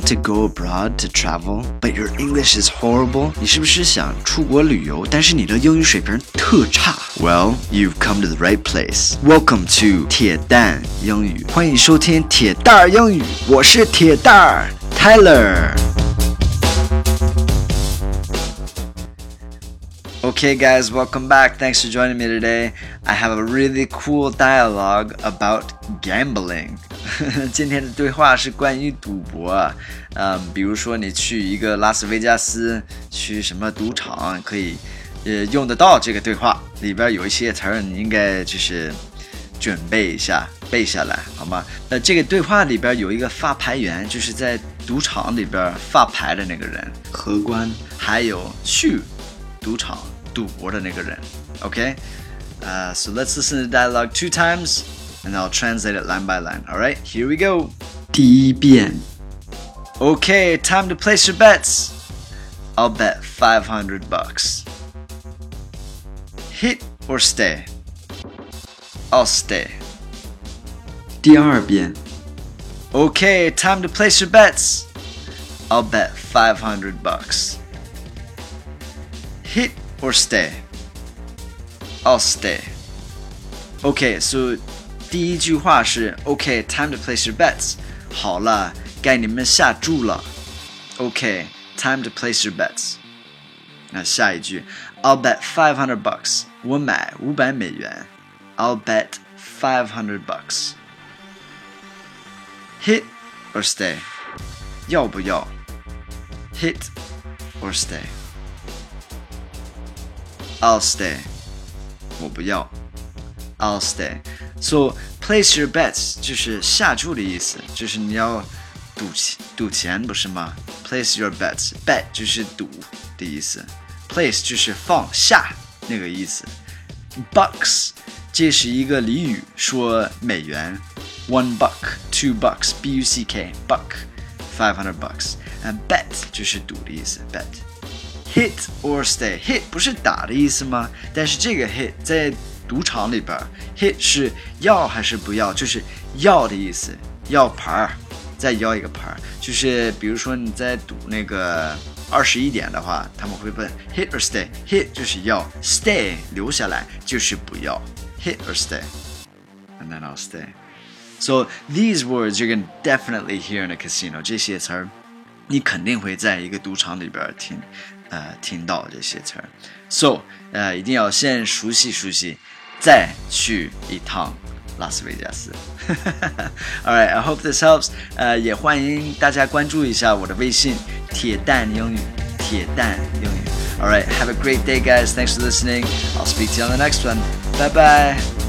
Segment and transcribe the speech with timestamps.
[0.00, 3.32] want to go abroad to travel, but your English is horrible?
[3.40, 6.94] 你是不是想出国旅游，但是你的英语水平特差？
[7.20, 9.14] Well, you've come to the right place.
[9.24, 15.89] Welcome to 铁蛋英语，欢迎收听铁蛋儿英语，我是铁蛋儿 Tyler。
[20.23, 21.57] Okay, guys, welcome back.
[21.57, 22.73] Thanks for joining me today.
[23.07, 25.73] I have a really cool dialogue about
[26.03, 26.77] gambling.
[27.51, 29.73] 今天的对话是关于赌博，
[30.13, 32.79] 嗯，比如说你去一个拉斯维加斯，
[33.09, 34.75] 去什么赌场，可以
[35.25, 36.61] 呃用得到这个对话。
[36.81, 38.93] 里边有一些词儿，你应该就是
[39.59, 41.65] 准备一下，背下来，好吗？
[41.89, 48.99] 那这个对话里边有一个发牌员，就是在赌场里边发牌的那个人，荷官，还有去
[49.59, 49.97] 赌场。
[50.34, 51.18] 赌博的那个人。
[51.60, 51.96] Okay,
[52.62, 54.84] uh, so let's listen to the dialogue two times,
[55.24, 56.64] and I'll translate it line by line.
[56.68, 57.70] All right, here we go.
[58.12, 58.94] 第一遍.
[59.98, 61.90] Okay, time to place your bets.
[62.76, 64.64] I'll bet 500 bucks.
[66.50, 67.64] Hit or stay?
[69.10, 69.68] I'll stay.
[71.22, 71.94] 第二遍.
[72.92, 74.86] Okay, time to place your bets.
[75.70, 77.58] I'll bet 500 bucks.
[79.42, 80.50] Hit or stay?
[82.04, 82.60] I'll stay.
[83.82, 84.56] Okay, so
[85.10, 87.74] 第一句话是 Okay, time to place your bets.
[88.12, 90.22] 好了，该你们下注了。
[90.98, 91.46] Okay,
[91.76, 92.94] time to place your bets.
[93.90, 94.64] 那下一句
[95.02, 96.42] I'll bet five hundred bucks.
[96.62, 98.06] 我买五百美元。
[98.56, 100.72] I'll bet five hundred bucks.
[102.82, 103.04] Hit
[103.52, 103.96] or stay?
[104.88, 105.46] 要不要？
[106.54, 106.88] Hit
[107.60, 108.02] or stay?
[110.60, 111.16] I'll stay.
[112.20, 112.68] 我不要。
[113.58, 114.20] I'll stay.
[114.60, 118.44] So place your bets 就是下注的意思，就是你要
[118.94, 120.54] 赌钱赌钱不是吗？
[120.86, 121.72] Place your bets.
[121.86, 122.68] Bet 就是赌
[123.16, 123.64] 的意思，
[124.08, 125.54] place 就是放下
[125.88, 126.44] 那个意思。
[127.32, 127.90] Bucks
[128.32, 130.78] 这是一个俚语，说美元。
[131.28, 133.96] One buck, two bucks, b u c k, buck,
[134.56, 135.34] five hundred bucks.
[135.64, 137.44] And bet 就是赌的意思，bet。
[138.34, 139.40] Hit or stay.
[139.40, 140.90] Hit 不是打的意思吗？
[141.14, 142.32] 但是这个 hit 在
[142.68, 143.38] 赌场里边，
[143.76, 145.52] hit 是要还是不要？
[145.52, 145.82] 就是
[146.16, 146.96] 要的意思，
[147.28, 147.90] 要牌儿，
[148.36, 149.16] 再要一个牌儿。
[149.40, 151.74] 就是比如说你在赌那个
[152.10, 157.80] 二十一点的话，他们会问 hit or stay。Hit 就是要，stay 留下来就是不要。
[158.22, 158.82] Hit or stay,
[159.80, 160.46] and then I'll stay.
[161.20, 164.20] So these words you're gonna definitely hear in a casino.
[164.20, 164.88] 这些词儿，
[165.46, 167.58] 你肯定会在一个赌场里边听。
[168.11, 169.43] 呃听到这些词儿
[169.89, 172.37] ，so 呃一定要先熟悉熟悉，
[172.79, 174.31] 再去一趟
[174.77, 175.51] 拉斯维加斯。
[176.85, 177.89] All right, I hope this helps.
[178.15, 180.75] 呃，也欢迎大家关注一下我的微信
[181.11, 181.97] “铁蛋英语”，
[182.37, 183.41] 铁蛋英语。
[183.81, 185.13] All right, have a great day, guys.
[185.13, 185.85] Thanks for listening.
[186.15, 187.17] I'll speak to you on the next one.
[187.57, 188.40] Bye bye.